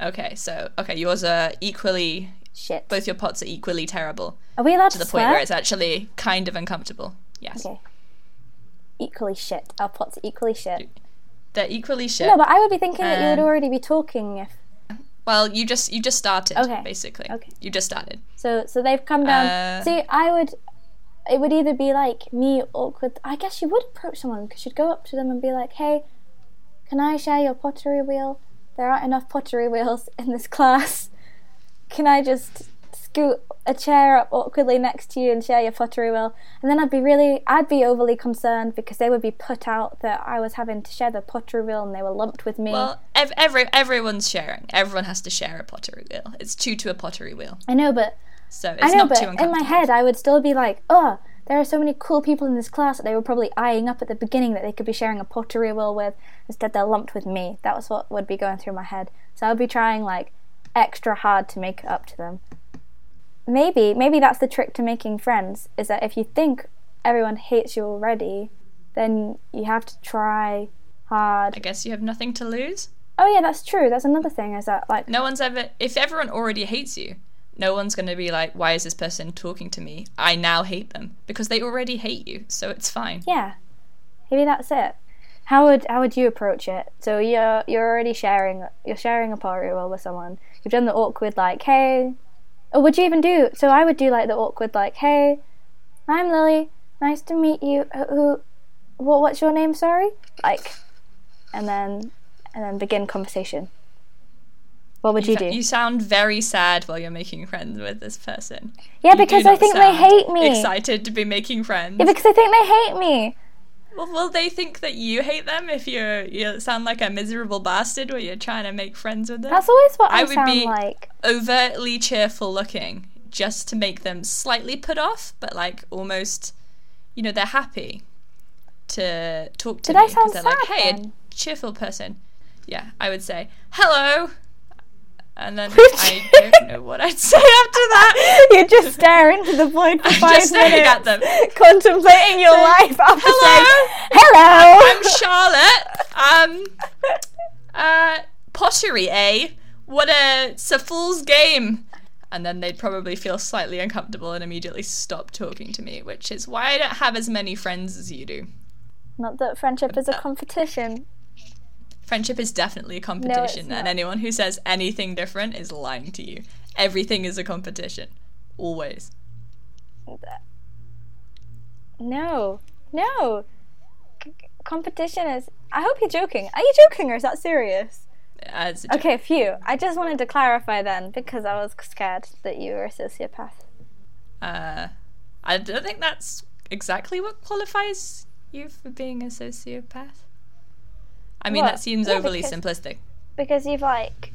[0.00, 2.88] okay so okay yours are equally Shit.
[2.88, 5.50] both your pots are equally terrible Are we allowed to to, the point where it's
[5.50, 7.78] actually kind of uncomfortable yes Okay.
[9.06, 9.64] Equally shit.
[9.80, 10.88] Our pots are equally shit.
[11.54, 13.78] they're equally shit No, but I would be thinking that you would Um, already be
[13.78, 14.52] talking if.
[15.26, 16.80] well you just you just started Okay.
[16.84, 17.50] basically Okay.
[17.60, 19.46] you just started So, so they've come down.
[19.46, 20.50] Uh, See, I would.
[21.30, 23.12] It would either be like me awkward.
[23.22, 25.72] I guess you would approach someone because you'd go up to them and be like,
[25.74, 26.02] "Hey,
[26.88, 28.40] can I share your pottery wheel?
[28.76, 31.10] There aren't enough pottery wheels in this class.
[31.88, 32.68] Can I just
[33.12, 36.78] scoot a chair up awkwardly next to you and share your pottery wheel?" And then
[36.78, 40.40] I'd be really, I'd be overly concerned because they would be put out that I
[40.40, 42.72] was having to share the pottery wheel and they were lumped with me.
[42.72, 46.90] well ev- every everyone's sharing everyone has to share a pottery wheel it's two to
[46.90, 48.16] a pottery wheel I know, but
[48.48, 51.18] so it's I know, not but in my head, I would still be like, oh,
[51.46, 54.02] there are so many cool people in this class that they were probably eyeing up
[54.02, 56.14] at the beginning that they could be sharing a pottery wheel with.
[56.48, 57.58] Instead, they're lumped with me.
[57.62, 59.10] That was what would be going through my head.
[59.34, 60.32] So I would be trying like
[60.76, 62.40] extra hard to make it up to them.
[63.46, 66.66] Maybe, maybe that's the trick to making friends is that if you think
[67.04, 68.50] everyone hates you already,
[68.94, 70.68] then you have to try
[71.06, 71.54] hard.
[71.56, 72.88] I guess you have nothing to lose.
[73.18, 73.90] Oh yeah, that's true.
[73.90, 75.70] That's another thing is that like No one's ever.
[75.78, 77.16] If everyone already hates you,
[77.56, 80.06] no one's going to be like, why is this person talking to me?
[80.16, 83.22] I now hate them because they already hate you, so it's fine.
[83.26, 83.54] yeah,
[84.30, 84.96] maybe that's it.
[85.46, 86.90] How would how would you approach it?
[87.00, 90.38] So you're you're already sharing you're sharing a party wheel with someone.
[90.62, 92.14] You've done the awkward like hey,
[92.72, 93.50] or would you even do?
[93.54, 95.40] So I would do like the awkward like hey,
[96.08, 96.70] I'm Lily.
[97.00, 97.86] Nice to meet you.
[97.92, 98.14] Uh, who?
[98.98, 99.20] who what?
[99.20, 99.74] What's your name?
[99.74, 100.10] Sorry.
[100.42, 100.72] Like,
[101.52, 102.12] and then
[102.54, 103.68] and then begin conversation.
[105.00, 105.46] What would you do?
[105.46, 108.72] You sound very sad while you're making friends with this person.
[109.02, 110.46] yeah, You because I think they hate me.
[110.48, 111.96] Excited to be making friends.
[111.98, 113.36] Yeah, because I think they hate me.
[113.96, 117.60] Well, will they think that you hate them if you're you sound like a miserable
[117.60, 119.50] bastard where you're trying to make friends with them?
[119.50, 121.10] That's always what I, I would be- like.
[121.24, 126.54] Overtly cheerful looking, just to make them slightly put off, but like almost,
[127.14, 128.02] you know, they're happy
[128.88, 131.12] to talk to Did me because they're like, "Hey, then?
[131.30, 132.20] a cheerful person."
[132.66, 134.30] Yeah, I would say hello,
[135.36, 136.28] and then I
[136.60, 138.48] don't know what I'd say after that.
[138.52, 141.20] you just stare into the void for I'm five just minutes, at them.
[141.54, 143.64] contemplating your life after hello.
[143.64, 145.02] saying, "Hello." I'm
[146.44, 146.64] Charlotte.
[146.64, 146.66] Um,
[147.74, 148.18] uh,
[148.52, 149.48] pottery, eh?
[149.86, 151.86] What a, it's a fool's game.
[152.30, 156.48] And then they'd probably feel slightly uncomfortable and immediately stop talking to me, which is
[156.48, 158.46] why I don't have as many friends as you do.
[159.18, 161.04] Not that friendship is a competition.
[162.12, 163.78] Friendship is definitely a competition, not.
[163.78, 166.42] and anyone who says anything different is lying to you.
[166.76, 168.10] Everything is a competition.
[168.58, 169.12] Always.
[171.98, 172.60] No,
[172.92, 173.46] no.
[174.22, 175.48] C- competition is.
[175.72, 176.50] I hope you're joking.
[176.52, 178.00] Are you joking or is that serious?
[178.42, 178.84] As.
[178.92, 179.54] Okay, phew.
[179.64, 183.64] I just wanted to clarify then because I was scared that you were a sociopath.
[184.42, 184.88] Uh,
[185.42, 190.26] I don't think that's exactly what qualifies you for being a sociopath.
[191.44, 192.98] I mean, that seems Yeah, overly because- simplistic.
[193.36, 194.32] Because you've like.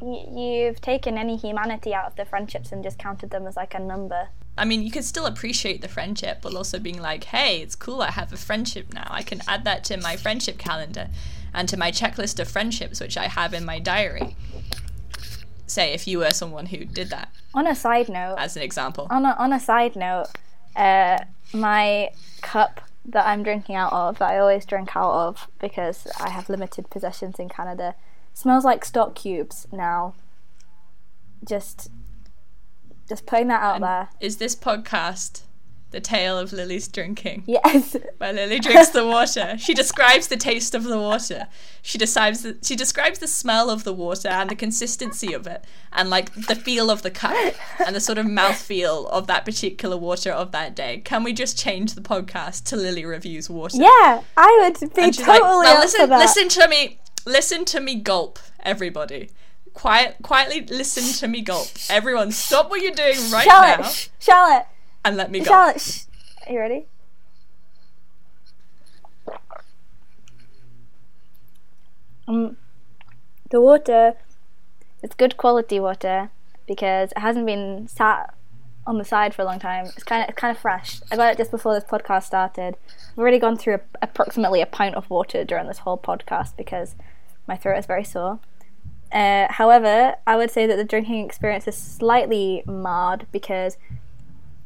[0.00, 3.74] Y- you've taken any humanity out of the friendships and just counted them as like
[3.74, 4.28] a number.
[4.56, 8.02] I mean, you could still appreciate the friendship, but also being like, hey, it's cool,
[8.02, 9.06] I have a friendship now.
[9.10, 11.08] I can add that to my friendship calendar
[11.52, 14.36] and to my checklist of friendships, which I have in my diary.
[15.66, 19.06] Say, if you were someone who did that, On a side note, as an example.
[19.10, 20.26] on a on a side note,
[20.76, 21.18] uh,
[21.52, 22.10] my
[22.42, 26.48] cup that I'm drinking out of, that I always drink out of because I have
[26.48, 27.94] limited possessions in Canada,
[28.32, 30.14] smells like stock cubes now.
[31.46, 31.90] Just,
[33.08, 34.08] just putting that out there.
[34.20, 35.42] Is this podcast
[35.94, 37.44] the tale of Lily's drinking?
[37.46, 39.56] Yes, Where Lily drinks the water.
[39.58, 41.46] She describes the taste of the water.
[41.82, 45.64] She describes the, she describes the smell of the water and the consistency of it,
[45.92, 47.54] and like the feel of the cup
[47.86, 50.98] and the sort of mouth feel of that particular water of that day.
[51.04, 53.78] Can we just change the podcast to Lily reviews water?
[53.78, 59.30] yeah, I would be totally like, listen, listen to me, listen to me gulp, everybody.
[59.74, 61.66] Quiet, quietly listen to me gulp.
[61.90, 64.66] Everyone, stop what you're doing right now shh, Charlotte,
[65.04, 65.48] and let me gulp.
[65.48, 65.80] Charlotte.
[65.80, 66.04] Shh.
[66.46, 66.86] Are you ready?
[72.26, 72.56] Um,
[73.50, 74.14] the water,
[75.02, 76.30] it's good quality water
[76.66, 78.34] because it hasn't been sat
[78.86, 79.86] on the side for a long time.
[79.86, 81.00] It's kind of it's kind of fresh.
[81.10, 82.76] I got it just before this podcast started.
[83.12, 86.94] I've already gone through a, approximately a pint of water during this whole podcast because
[87.46, 88.40] my throat is very sore.
[89.12, 93.76] Uh, however, I would say that the drinking experience is slightly marred because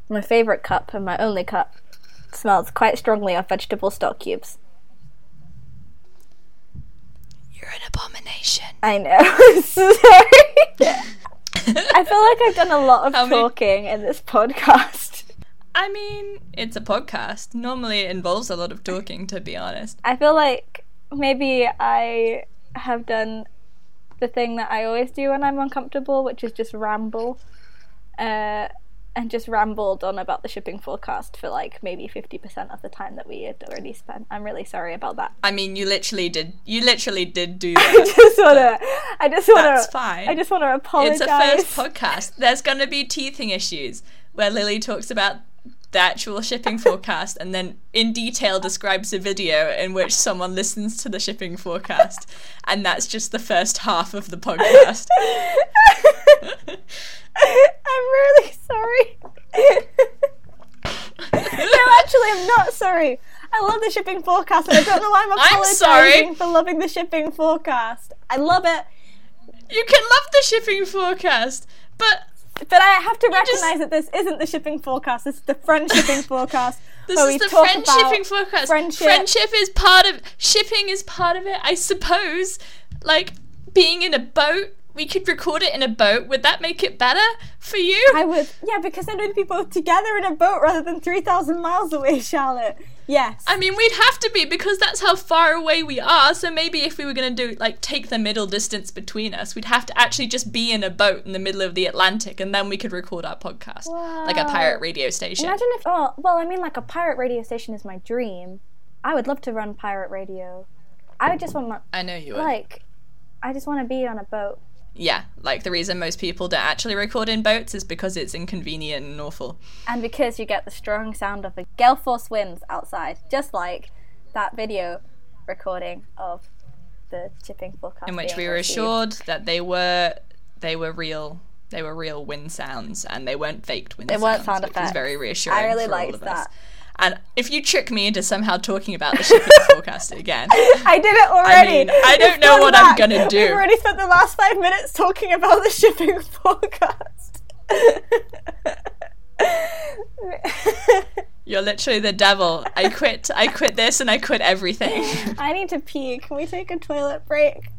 [0.08, 1.74] my favourite cup and my only cup
[2.32, 4.58] smells quite strongly of vegetable stock cubes.
[7.52, 8.66] You're an abomination.
[8.82, 9.60] I know.
[9.62, 9.86] Sorry.
[11.66, 15.24] I feel like I've done a lot of How many- talking in this podcast.
[15.74, 17.54] I mean, it's a podcast.
[17.54, 20.00] Normally, it involves a lot of talking, to be honest.
[20.02, 22.44] I feel like maybe I
[22.74, 23.44] have done
[24.18, 27.38] the thing that I always do when I'm uncomfortable, which is just ramble.
[28.18, 28.68] Uh,
[29.16, 33.16] and just rambled on about the shipping forecast for like maybe 50% of the time
[33.16, 34.26] that we had already spent.
[34.30, 35.32] I'm really sorry about that.
[35.42, 36.52] I mean, you literally did.
[36.64, 38.14] You literally did do I that.
[38.16, 38.78] just wanna,
[39.20, 40.28] I just wanna, That's fine.
[40.28, 41.20] I just wanna apologize.
[41.20, 42.36] it's a first podcast.
[42.36, 45.36] There's going to be teething issues where Lily talks about
[45.92, 50.96] the actual shipping forecast and then in detail describes a video in which someone listens
[50.98, 52.28] to the shipping forecast.
[52.64, 55.06] And that's just the first half of the podcast.
[56.68, 59.18] I'm really sorry.
[61.32, 63.20] no actually, I'm not sorry.
[63.52, 66.34] I love the shipping forecast, and I don't know why I'm I'm apologizing sorry.
[66.34, 68.12] for loving the shipping forecast.
[68.28, 68.84] I love it,
[69.70, 72.27] You can love the shipping forecast, but
[72.58, 75.24] but I have to recognize that this isn't the shipping forecast.
[75.24, 76.80] This is the friend shipping forecast.
[77.06, 78.66] this is the friend shipping forecast.
[78.66, 79.06] friendship.
[79.06, 82.58] Friendship is part of shipping is part of it, I suppose.
[83.04, 83.32] Like
[83.72, 86.26] being in a boat, we could record it in a boat.
[86.26, 87.24] Would that make it better
[87.58, 88.12] for you?
[88.14, 91.20] I would, yeah, because then we'd be both together in a boat rather than three
[91.20, 92.76] thousand miles away, Charlotte.
[93.06, 93.42] Yes.
[93.46, 96.34] I mean, we'd have to be because that's how far away we are.
[96.34, 99.54] So maybe if we were going to do like take the middle distance between us,
[99.54, 102.40] we'd have to actually just be in a boat in the middle of the Atlantic,
[102.40, 103.86] and then we could record our podcast
[104.26, 105.46] like a pirate radio station.
[105.46, 108.60] Imagine if, oh, well, I mean, like a pirate radio station is my dream.
[109.04, 110.66] I would love to run pirate radio.
[111.20, 112.42] I would just want my, I know you would.
[112.42, 112.82] like,
[113.42, 114.60] I just want to be on a boat.
[114.98, 119.06] Yeah, like the reason most people don't actually record in boats is because it's inconvenient
[119.06, 119.58] and awful.
[119.86, 123.90] And because you get the strong sound of the gale force winds outside, just like
[124.34, 125.00] that video
[125.46, 126.48] recording of
[127.10, 128.08] the shipping forecast.
[128.08, 128.78] In which we were received.
[128.78, 130.14] assured that they were
[130.60, 131.40] they were real.
[131.70, 134.22] They were real wind sounds, and they weren't faked wind They sounds.
[134.22, 134.92] weren't sound which is effects.
[134.92, 135.58] very reassuring.
[135.58, 136.28] I really liked that.
[136.28, 136.46] us.
[136.98, 141.14] And if you trick me into somehow talking about the shipping forecast again, I did
[141.14, 141.82] it already.
[141.82, 143.38] I, mean, I don't know what I'm gonna do.
[143.38, 147.44] We've already spent the last five minutes talking about the shipping forecast.
[151.44, 152.66] you're literally the devil.
[152.74, 153.30] I quit.
[153.34, 155.04] I quit this, and I quit everything.
[155.38, 156.18] I need to pee.
[156.18, 157.70] Can we take a toilet break?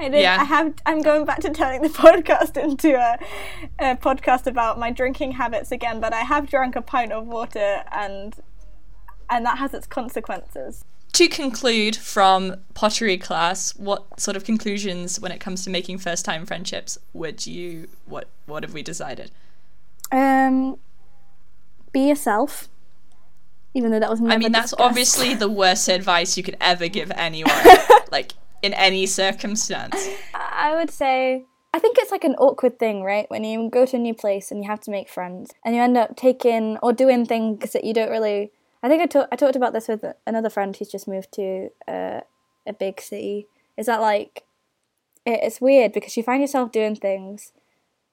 [0.00, 0.22] I did.
[0.22, 0.38] Yeah.
[0.40, 0.74] I have.
[0.86, 3.18] I'm going back to turning the podcast into a,
[3.78, 6.00] a podcast about my drinking habits again.
[6.00, 8.34] But I have drunk a pint of water, and
[9.28, 10.84] and that has its consequences.
[11.14, 16.46] to conclude from pottery class, what sort of conclusions when it comes to making first-time
[16.46, 17.88] friendships would you?
[18.06, 19.30] What What have we decided?
[20.12, 20.78] Um,
[21.92, 22.68] be yourself.
[23.74, 24.80] Even though that was I mean, that's discussed.
[24.80, 27.52] obviously the worst advice you could ever give anyone,
[28.10, 28.32] like
[28.62, 30.08] in any circumstance.
[30.34, 31.44] I would say
[31.74, 33.30] I think it's like an awkward thing, right?
[33.30, 35.82] When you go to a new place and you have to make friends, and you
[35.82, 38.52] end up taking or doing things that you don't really.
[38.82, 41.70] I think I talked I talked about this with another friend who's just moved to
[41.86, 42.20] uh,
[42.66, 43.48] a big city.
[43.76, 44.44] Is that like
[45.26, 47.52] it, it's weird because you find yourself doing things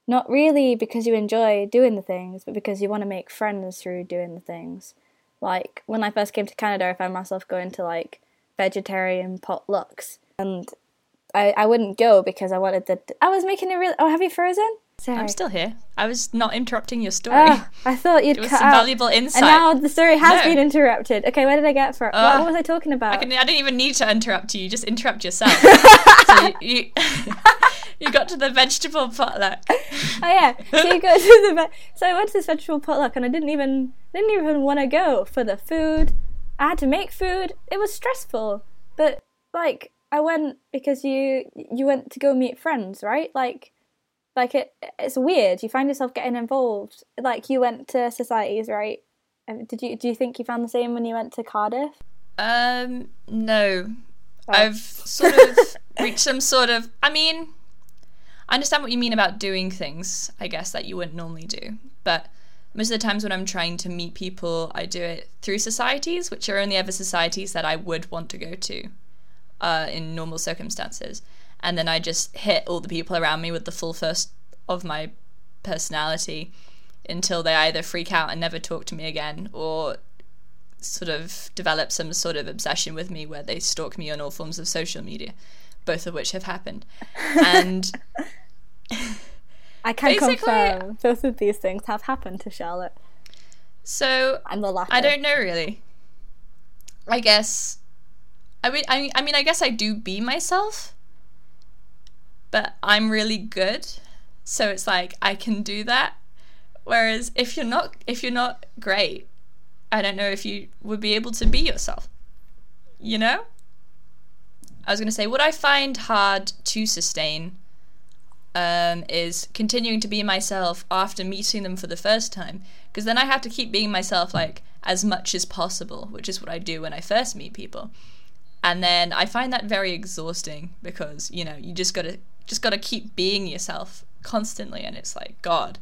[0.08, 3.82] not really because you enjoy doing the things, but because you want to make friends
[3.82, 4.94] through doing the things.
[5.42, 8.22] Like when I first came to Canada, I found myself going to like
[8.58, 10.68] vegetarian potlucks, and
[11.34, 13.00] I, I wouldn't go because I wanted the.
[13.22, 13.94] I was making a real.
[14.00, 14.78] Oh, have you frozen?
[14.98, 15.18] Sorry.
[15.18, 15.76] I'm still here.
[15.98, 17.36] I was not interrupting your story.
[17.38, 18.76] Ah, I thought you'd it was cut some out.
[18.80, 19.44] valuable insight.
[19.44, 20.50] and now the story has No.
[20.50, 21.26] been interrupted.
[21.26, 22.08] Okay, where did I get from?
[22.08, 22.40] what, Ah.
[22.40, 23.14] what was I talking about?
[23.14, 24.64] I, can, I didn't even need to interrupt you.
[24.64, 25.52] You just interrupt yourself.
[26.28, 26.92] so you, you,
[28.00, 29.64] you got to the vegetable potluck.
[29.70, 29.74] Oh
[30.24, 33.26] yeah, so you go to the ve- so I went to this vegetable potluck and
[33.26, 36.14] I didn't even didn't even want to go for the food.
[36.58, 37.52] I had to make food.
[37.70, 38.64] It was stressful,
[38.96, 39.20] but
[39.54, 43.32] like I went because you you went to go meet friends, right?
[43.36, 43.72] Like
[44.36, 45.64] like it it's weird.
[45.64, 47.04] You find yourself getting involved.
[47.20, 49.00] Like you went to societies, right?
[49.48, 52.02] Um, Did you do you think you found the same when you went to Cardiff?
[52.38, 53.88] Um, no.
[54.48, 54.54] Oh.
[54.54, 55.58] I've sort of
[56.00, 56.90] reached some sort of.
[57.02, 57.50] I mean,
[58.50, 61.78] I understand what you mean about doing things, I guess, that you wouldn't normally do.
[62.04, 62.28] But
[62.74, 66.30] most of the times when I'm trying to meet people, I do it through societies,
[66.30, 68.90] which are only ever societies that I would want to go to
[69.62, 71.22] uh, in normal circumstances.
[71.60, 74.32] And then I just hit all the people around me with the full first
[74.68, 75.12] of my
[75.64, 76.52] personality
[77.08, 79.98] until they either freak out and never talk to me again or
[80.80, 84.32] sort of develop some sort of obsession with me where they stalk me on all
[84.32, 85.34] forms of social media,
[85.86, 86.86] both of which have happened.
[87.44, 87.92] And
[89.84, 92.94] I can confirm both of these things have happened to Charlotte.
[93.84, 94.94] so I'm the latter.
[94.94, 95.82] I don't know really.
[97.08, 97.80] I guess
[98.66, 100.96] I mean I, I mean I guess I do be myself.
[102.50, 103.88] But I'm really good.
[104.44, 106.16] So it's like I can do that.
[106.84, 109.28] Whereas if you're not if you're not great,
[109.92, 112.10] I don't know if you would be able to be yourself.
[113.00, 113.46] You know?
[114.88, 117.58] I was to say what I find hard to sustain
[118.56, 123.18] um, is continuing to be myself after meeting them for the first time because then
[123.18, 126.58] I have to keep being myself like as much as possible, which is what I
[126.58, 127.92] do when I first meet people.
[128.66, 132.64] And then I find that very exhausting because, you know, you just got to just
[132.64, 135.78] got to keep being yourself constantly and it's like god,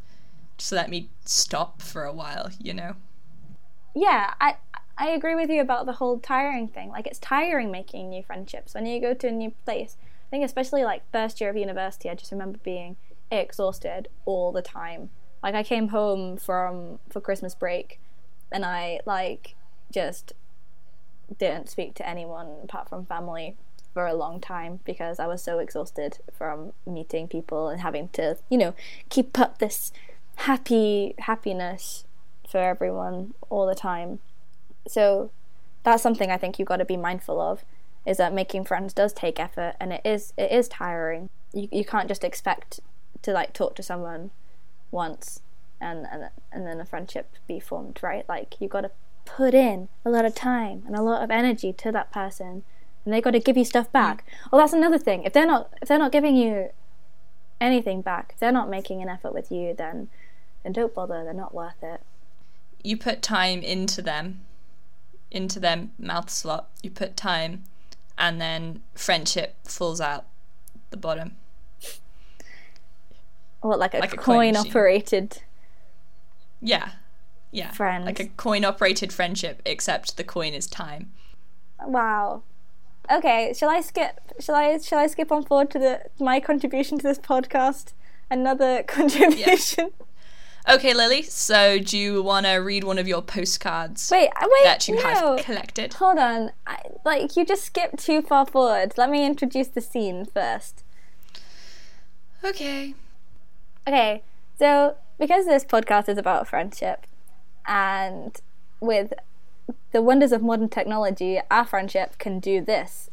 [0.58, 2.96] just let me stop for a while, you know.
[3.96, 4.58] yeah, I
[4.98, 6.90] I agree with you about the whole tiring thing.
[6.90, 9.96] Like it's tiring making new friendships when you go to a new place.
[10.28, 12.98] I think especially like first year of university, I just remember being
[13.32, 15.10] exhausted all the time.
[15.42, 18.02] Like I came home from for Christmas break
[18.52, 19.56] and I like
[19.90, 20.34] just
[21.38, 23.56] didn't speak to anyone apart from family
[23.94, 28.38] for a long time because I was so exhausted from meeting people and having to,
[28.50, 28.74] you know,
[29.10, 29.92] keep up this
[30.38, 32.06] happy happiness
[32.50, 34.20] for everyone all the time.
[34.88, 35.32] So
[35.84, 37.64] that's something I think you've got to be mindful of
[38.06, 41.30] is that making friends does take effort and it is it is tiring.
[41.54, 42.80] You you can't just expect
[43.22, 44.32] to like talk to someone
[44.92, 45.42] once
[45.80, 48.28] and and and then a friendship be formed, right?
[48.28, 48.92] Like you've got to
[49.26, 52.64] put in a lot of time and a lot of energy to that person
[53.06, 54.26] and they've got to give you stuff back.
[54.26, 54.52] Mm.
[54.52, 55.24] Well, that's another thing.
[55.24, 56.70] If they're not if they're not giving you
[57.60, 60.10] anything back, if they're not making an effort with you, then
[60.64, 61.24] then don't bother.
[61.24, 62.02] They're not worth it.
[62.84, 64.42] You put time into them,
[65.32, 66.70] into their mouth slot.
[66.82, 67.64] You put time,
[68.18, 70.26] and then friendship falls out
[70.90, 71.36] the bottom.
[73.62, 75.42] What, like a, like a coin, coin operated?
[76.62, 76.92] Yeah,
[77.54, 77.72] yeah.
[77.72, 78.04] Friend.
[78.04, 81.12] Like a coin operated friendship, except the coin is time.
[81.86, 82.44] Wow.
[83.12, 84.20] Okay, shall I skip?
[84.40, 84.78] Shall I?
[84.78, 87.94] Shall I skip on forward to the my contribution to this podcast?
[88.30, 89.92] Another contribution.
[90.00, 90.76] Yeah.
[90.76, 91.24] Okay, Lily.
[91.24, 94.10] So, do you want to read one of your postcards?
[94.10, 95.02] Wait, uh, wait, that you no.
[95.02, 95.96] have collected.
[95.96, 96.52] Hold on.
[96.66, 98.94] I, like you just skipped too far forward.
[98.98, 100.84] Let me introduce the scene first.
[102.44, 102.96] Okay.
[103.86, 104.24] Okay.
[104.58, 107.06] So, because this podcast is about friendship,
[107.66, 108.40] and
[108.80, 109.14] with
[109.92, 113.10] the wonders of modern technology, our friendship can do this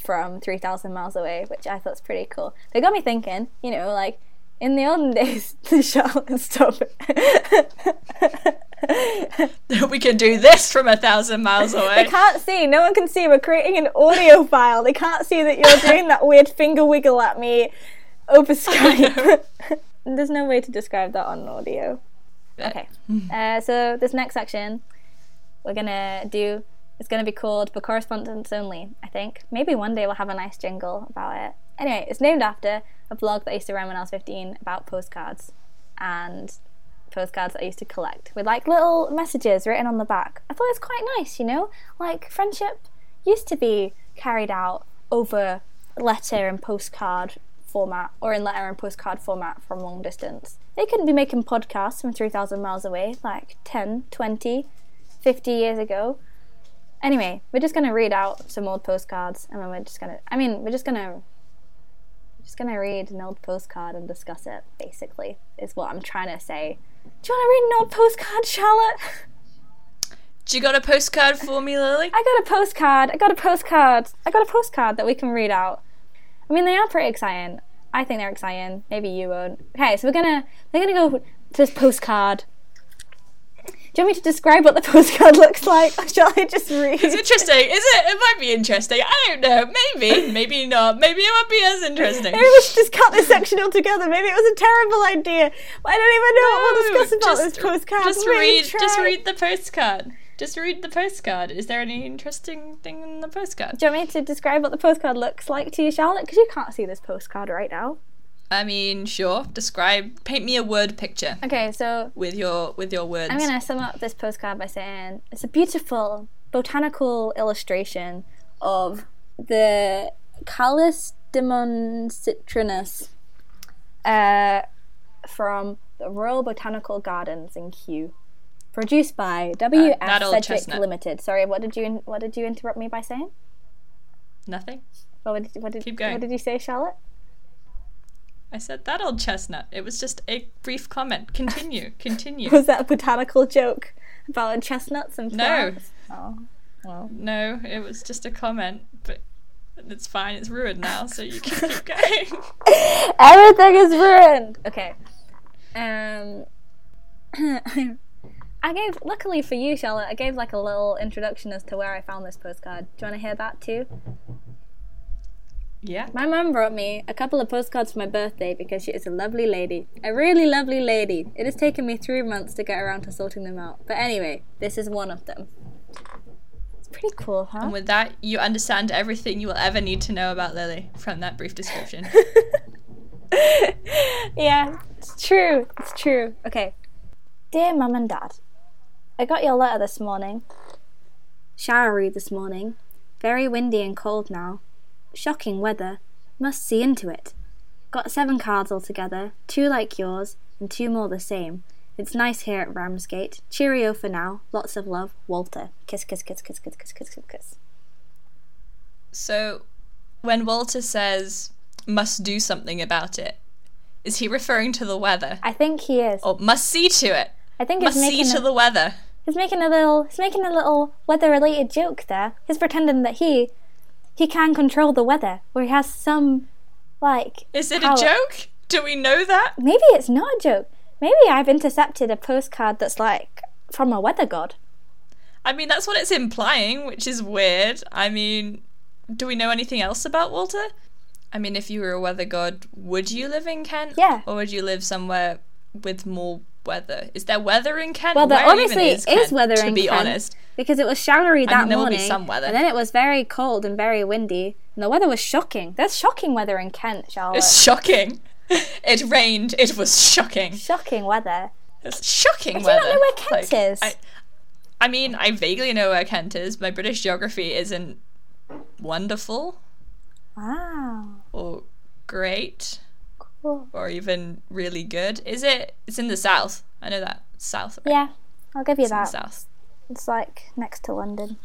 [0.00, 2.54] from 3,000 miles away, which I thought was pretty cool.
[2.72, 4.20] They got me thinking, you know, like
[4.60, 6.80] in the olden days, the Charlotte stop
[9.90, 12.04] we can do this from a thousand miles away.
[12.04, 12.66] They can't see.
[12.66, 13.26] No one can see.
[13.26, 14.84] We're creating an audio file.
[14.84, 17.72] They can't see that you're doing that weird finger wiggle at me
[18.28, 19.44] over Skype.
[20.04, 22.00] There's no way to describe that on audio.
[22.60, 22.88] Okay.
[23.32, 24.82] Uh, so this next section,
[25.64, 26.62] we're gonna do.
[27.00, 30.34] It's gonna be called "For Correspondence Only." I think maybe one day we'll have a
[30.34, 31.52] nice jingle about it.
[31.78, 34.58] Anyway, it's named after a blog that I used to run when I was 15
[34.60, 35.52] about postcards
[35.96, 36.52] and
[37.10, 40.42] postcards I used to collect with like little messages written on the back.
[40.50, 41.70] I thought it was quite nice, you know?
[41.98, 42.86] Like friendship
[43.24, 45.62] used to be carried out over
[45.96, 47.36] letter and postcard
[47.68, 50.58] format or in letter and postcard format from long distance.
[50.76, 54.66] They couldn't be making podcasts from 3,000 miles away like 10, 20,
[55.20, 56.18] 50 years ago.
[57.02, 60.12] Anyway, we're just going to read out some old postcards and then we're just going
[60.12, 61.22] to, I mean, we're just going to
[62.48, 66.42] just gonna read an old postcard and discuss it, basically, is what I'm trying to
[66.42, 66.78] say.
[67.04, 68.96] Do you wanna read an old postcard, Charlotte?
[70.46, 72.10] Do you got a postcard for me, Lily?
[72.10, 73.10] I got a postcard.
[73.10, 74.08] I got a postcard.
[74.24, 75.82] I got a postcard that we can read out.
[76.48, 77.60] I mean, they are pretty exciting.
[77.92, 78.84] I think they're exciting.
[78.90, 79.64] Maybe you won't.
[79.74, 81.22] Okay, so we're gonna we're gonna go to
[81.56, 82.44] this postcard
[83.98, 86.70] do you want me to describe what the postcard looks like, or shall I just
[86.70, 87.02] read?
[87.02, 88.04] It's interesting, is it?
[88.06, 89.00] It might be interesting.
[89.04, 89.72] I don't know.
[89.96, 91.00] Maybe, maybe not.
[91.00, 92.30] Maybe it won't be as interesting.
[92.30, 94.08] Maybe we should just cut this section altogether.
[94.08, 95.50] Maybe it was a terrible idea.
[95.84, 98.04] I don't even know no, what we'll discuss about just, this postcard.
[98.04, 100.12] Just read, just read the postcard.
[100.38, 101.50] Just read the postcard.
[101.50, 103.76] Is there any interesting thing in the postcard?
[103.76, 106.22] Do you want me to describe what the postcard looks like to you, Charlotte?
[106.22, 107.98] Because you can't see this postcard right now.
[108.48, 109.46] I mean, sure.
[109.52, 111.38] Describe, paint me a word picture.
[111.42, 113.32] Okay, so with your with your words.
[113.32, 118.24] I'm gonna sum up this postcard by saying it's a beautiful botanical illustration
[118.62, 119.06] of
[119.38, 120.12] the
[120.44, 123.08] Callistemon citrinus
[124.04, 124.62] uh,
[125.26, 128.14] from the Royal Botanical Gardens in Kew,
[128.78, 129.92] produced by W.
[130.00, 130.22] F.
[130.22, 130.80] Sedgwick chestnut.
[130.80, 131.20] Limited.
[131.20, 133.30] Sorry, what did you what did you interrupt me by saying?
[134.46, 134.82] Nothing.
[135.24, 136.12] what did, what did, Keep going.
[136.12, 136.94] What did you say, Charlotte?
[138.52, 139.66] I said that old chestnut.
[139.72, 141.34] It was just a brief comment.
[141.34, 142.50] Continue, continue.
[142.50, 143.94] was that a botanical joke
[144.28, 145.90] about chestnuts and plants?
[146.08, 146.16] No.
[146.16, 146.38] Oh,
[146.84, 147.10] well.
[147.12, 149.18] No, it was just a comment, but
[149.76, 150.36] it's fine.
[150.36, 152.42] It's ruined now, so you can keep going.
[153.18, 154.58] Everything is ruined.
[154.64, 154.94] Okay.
[155.74, 156.46] Um.
[158.62, 161.94] I gave, luckily for you, Charlotte, I gave like a little introduction as to where
[161.94, 162.86] I found this postcard.
[162.96, 163.86] Do you want to hear that too?
[165.80, 166.08] Yeah.
[166.12, 169.10] My mum brought me a couple of postcards for my birthday because she is a
[169.10, 169.86] lovely lady.
[170.02, 171.30] A really lovely lady.
[171.36, 173.86] It has taken me three months to get around to sorting them out.
[173.86, 175.46] But anyway, this is one of them.
[176.76, 177.60] It's pretty cool, huh?
[177.62, 181.20] And with that, you understand everything you will ever need to know about Lily from
[181.20, 182.08] that brief description.
[184.36, 185.68] yeah, it's true.
[185.78, 186.34] It's true.
[186.44, 186.74] Okay.
[187.52, 188.32] Dear Mum and Dad,
[189.20, 190.42] I got your letter this morning.
[191.56, 192.76] Showery this morning.
[193.20, 194.60] Very windy and cold now.
[195.12, 195.98] Shocking weather.
[196.38, 197.34] Must see into it.
[197.90, 201.64] Got seven cards altogether, two like yours, and two more the same,
[201.96, 203.40] It's nice here at Ramsgate.
[203.50, 204.40] Cheerio for now.
[204.52, 205.70] Lots of love, Walter.
[205.88, 207.56] Kiss, kiss, kiss, kiss, kiss, kiss, kiss, kiss, kiss.
[209.10, 209.62] So,
[210.20, 211.50] when Walter says
[211.88, 213.38] must do something about it,
[214.04, 215.40] is he referring to the weather?
[215.42, 216.20] I think he is.
[216.22, 217.32] Or must see to it?
[217.58, 218.94] I think he's Must see making to a, the weather.
[219.28, 222.32] He's making a little he's making a little weather related joke there.
[222.46, 223.50] He's pretending that he
[224.16, 226.48] he can control the weather, or he has some
[227.00, 227.94] like Is it power.
[227.94, 228.48] a joke?
[228.68, 229.54] Do we know that?
[229.58, 230.70] Maybe it's not a joke.
[231.00, 234.54] Maybe I've intercepted a postcard that's like from a weather god.
[235.44, 237.82] I mean, that's what it's implying, which is weird.
[237.92, 238.62] I mean,
[239.14, 240.64] do we know anything else about Walter?
[241.32, 243.94] I mean, if you were a weather god, would you live in Kent?
[243.96, 244.22] Yeah.
[244.26, 245.38] Or would you live somewhere
[245.74, 247.10] with more weather?
[247.14, 248.16] Is there weather in Kent?
[248.16, 250.00] Well, there Where obviously is, is Kent, weather to in be Kent.
[250.00, 250.36] honest.
[250.56, 252.46] Because it was showery that mean, there will be morning, some weather.
[252.46, 255.74] and then it was very cold and very windy, and the weather was shocking.
[255.76, 257.38] There's shocking weather in Kent, Charlotte.
[257.38, 258.20] It's shocking.
[258.82, 259.54] It rained.
[259.58, 260.56] It was shocking.
[260.56, 261.50] shocking weather.
[261.82, 262.80] It's shocking weather.
[262.80, 263.78] Do you not know where Kent Like, is?
[263.82, 263.94] I,
[264.80, 266.58] I mean, I vaguely know where Kent is.
[266.58, 267.98] My British geography isn't
[268.80, 269.60] wonderful
[270.34, 271.08] Wow.
[271.32, 271.64] or
[272.06, 272.80] great
[273.42, 275.20] Or even really good.
[275.24, 275.74] Is it?
[275.86, 276.62] It's in the south.
[276.82, 277.22] I know that.
[277.38, 277.78] South.
[277.86, 277.92] Right?
[277.92, 278.08] Yeah,
[278.54, 279.10] I'll give you It's in the that.
[279.10, 279.46] south.
[279.88, 281.36] It's like next to London,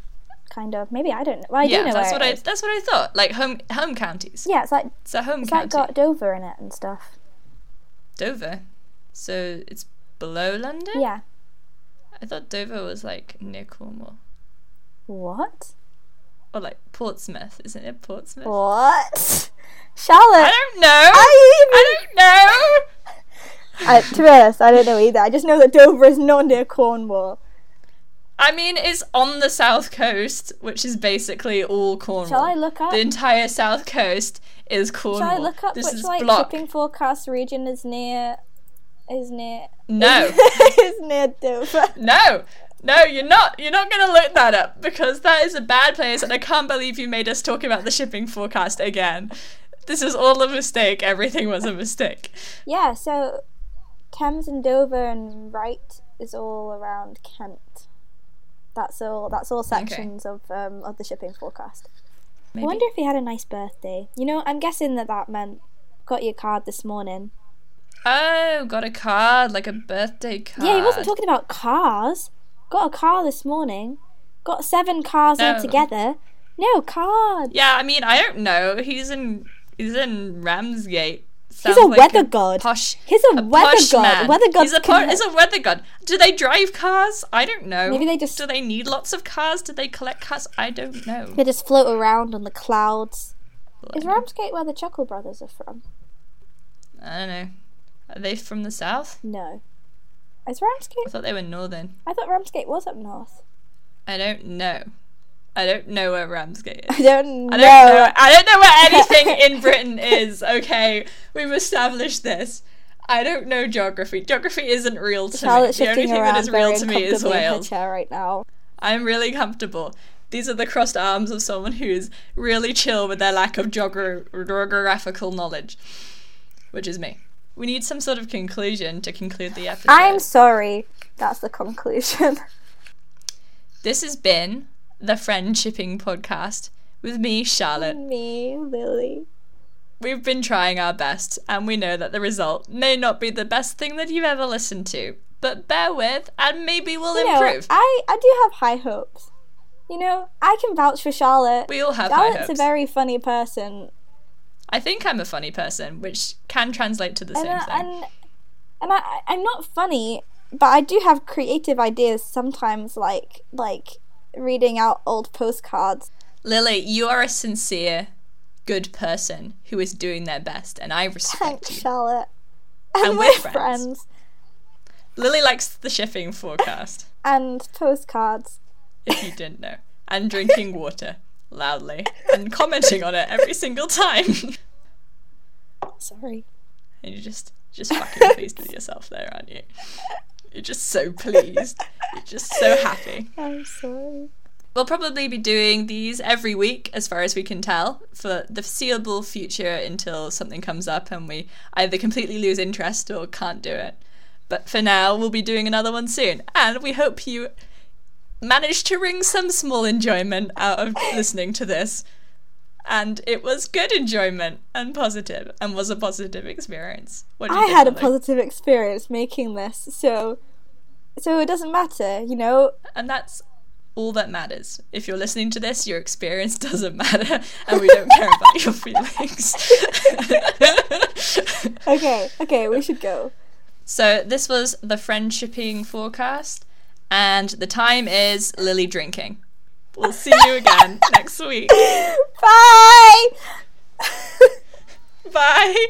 [0.50, 0.92] kind of.
[0.92, 1.46] Maybe I don't know.
[1.50, 2.34] Well, I do Yeah, know that's what I.
[2.34, 3.16] That's what I thought.
[3.16, 4.46] Like home home counties.
[4.50, 7.18] Yeah, it's like It's a home it's like got Dover in it and stuff.
[8.18, 8.62] Dover.
[9.14, 9.86] So it's
[10.20, 11.00] below London.
[11.02, 11.20] Yeah.
[12.22, 14.16] I thought Dover was like near Cornwall
[15.08, 15.72] What?
[16.54, 17.60] or like Portsmouth.
[17.66, 18.46] Isn't it Portsmouth?
[18.46, 19.50] What?
[19.96, 20.46] Charlotte.
[20.46, 20.88] I don't know.
[20.88, 21.43] I I don't know.
[23.86, 25.20] I, to be honest, I don't know either.
[25.20, 27.40] I just know that Dover is not near Cornwall.
[28.40, 32.28] I mean, it's on the south coast, which is basically all Cornwall.
[32.28, 32.92] Shall I look up?
[32.92, 35.30] The entire south coast is Cornwall.
[35.30, 36.52] Shall I look up this which like block.
[36.52, 38.38] shipping forecast region is near?
[39.10, 39.68] Is near?
[39.88, 40.30] No,
[40.82, 41.86] is near Dover.
[41.96, 42.44] no,
[42.82, 43.04] no.
[43.04, 43.60] You're not.
[43.60, 46.38] You're not going to look that up because that is a bad place, and I
[46.38, 49.32] can't believe you made us talk about the shipping forecast again.
[49.86, 51.04] This is all a mistake.
[51.04, 52.32] Everything was a mistake.
[52.66, 53.44] Yeah, so
[54.18, 57.88] Thames and Dover and Wight is all around Kent.
[58.76, 59.30] That's all.
[59.30, 61.90] That's all sections of um, of the shipping forecast.
[62.54, 62.64] Maybe.
[62.64, 64.08] I wonder if he had a nice birthday.
[64.16, 65.62] You know, I'm guessing that that meant
[66.06, 67.32] got your card this morning.
[68.06, 70.68] Oh, got a card, like a birthday card.
[70.68, 72.32] Yeah, he wasn't talking about cars.
[72.70, 73.98] Got a car this morning.
[74.44, 75.54] Got seven cars No.
[75.54, 76.16] altogether.
[76.58, 77.52] No card.
[77.54, 78.78] Yeah, I mean, I don't know.
[78.84, 79.46] He's in.
[79.78, 81.26] He's in Ramsgate.
[81.70, 82.62] He's a like weather god.
[82.62, 82.96] Posh.
[83.06, 84.02] He's a, weather posh god.
[84.02, 84.28] man.
[84.28, 85.84] Weather gods He's a, po- he's a weather god.
[86.06, 87.24] Do they drive cars?
[87.32, 87.90] I don't know.
[87.92, 89.62] Maybe they just- Do they need lots of cars?
[89.62, 90.48] Do they collect cars?
[90.58, 91.28] I don't know.
[91.28, 93.36] They just float around on the clouds.
[93.96, 95.84] Is Ramsgate where the Chuckle Brothers are from?
[97.02, 97.50] I don't know.
[98.16, 99.20] Are they from the south?
[99.24, 99.62] No.
[100.48, 100.98] Is Ramsgate?
[101.08, 101.96] I thought they were northern.
[102.08, 103.42] I thought Ramsgate was up north.
[104.08, 104.84] I don't know.
[105.56, 107.04] I don't know where Ramsgate I is.
[107.04, 107.56] don't know.
[107.56, 108.12] I don't know.
[108.16, 110.42] I don't know where anything in Britain is.
[110.42, 112.64] Okay, we've established this.
[113.08, 114.22] I don't know geography.
[114.22, 115.86] Geography isn't real to Charlotte's me.
[115.86, 117.70] The only thing that is real to me is Wales.
[117.70, 118.46] chair right now.
[118.80, 119.94] I'm really comfortable.
[120.32, 123.68] These are the crossed arms of someone who is really chill with their lack of
[123.68, 125.78] geogra- geographical knowledge,
[126.72, 127.20] which is me.
[127.56, 129.92] We need some sort of conclusion to conclude the episode.
[129.92, 130.88] I'm sorry.
[131.18, 132.38] That's the conclusion.
[133.84, 134.70] This has been
[135.04, 136.70] the Friend Shipping Podcast
[137.02, 137.98] with me, Charlotte.
[137.98, 139.26] Me, Lily.
[140.00, 143.44] We've been trying our best, and we know that the result may not be the
[143.44, 145.16] best thing that you've ever listened to.
[145.42, 147.68] But bear with, and maybe we'll You know, improve.
[147.70, 149.30] I, I do have high hopes.
[149.90, 151.66] You know, I can vouch for Charlotte.
[151.68, 153.92] we all have high Charlotte's a very funny person.
[154.70, 157.76] I think I'm a funny person, which can translate to the And, same uh, thing.
[157.76, 158.06] and,
[158.82, 160.24] and I, I'm not funny,
[160.54, 163.98] but I do have creative ideas sometimes, like like
[164.38, 166.12] reading out old postcards.
[166.44, 168.08] Lily, you are a sincere,
[168.66, 171.76] good person who is doing their best, and I respect Thanks, you.
[171.82, 172.28] Charlotte.
[172.96, 173.54] And And, we're we're friends.
[173.54, 174.08] friends.
[175.16, 178.60] Lily likes the shipping forecast, And postcards.
[179.06, 179.76] if you didn't know,
[180.08, 181.18] and drinking water
[181.50, 184.26] loudly and commenting on it every single time.
[186.00, 186.46] Sorry.
[187.04, 189.62] and you're just just fucking pleased with yourself there, aren't you?
[190.54, 191.80] You're just so pleased.
[192.14, 193.30] You're just so happy.
[193.38, 194.30] I'm sorry.
[194.76, 198.64] We'll probably be doing these every week, as far as we can tell, for the
[198.64, 203.72] foreseeable future until something comes up and we either completely lose interest or can't do
[203.72, 203.96] it.
[204.50, 207.50] But for now, we'll be doing another one soon, and we hope you
[208.42, 212.04] managed to wring some small enjoyment out of listening to this.
[212.86, 217.26] And it was good enjoyment and positive and was a positive experience.
[217.38, 220.40] What do you I had a positive experience making this, so
[221.20, 222.72] so it doesn't matter, you know.
[222.96, 223.42] And that's
[223.96, 224.82] all that matters.
[224.92, 228.74] If you're listening to this, your experience doesn't matter and we don't care about your
[228.74, 229.56] feelings.
[231.88, 233.32] Okay, okay, we should go.
[233.86, 236.66] so, this was the friendshipping forecast,
[237.12, 239.43] and the time is Lily drinking.
[239.96, 241.70] We'll see you again next week.
[242.42, 243.28] Bye.
[245.32, 245.88] Bye.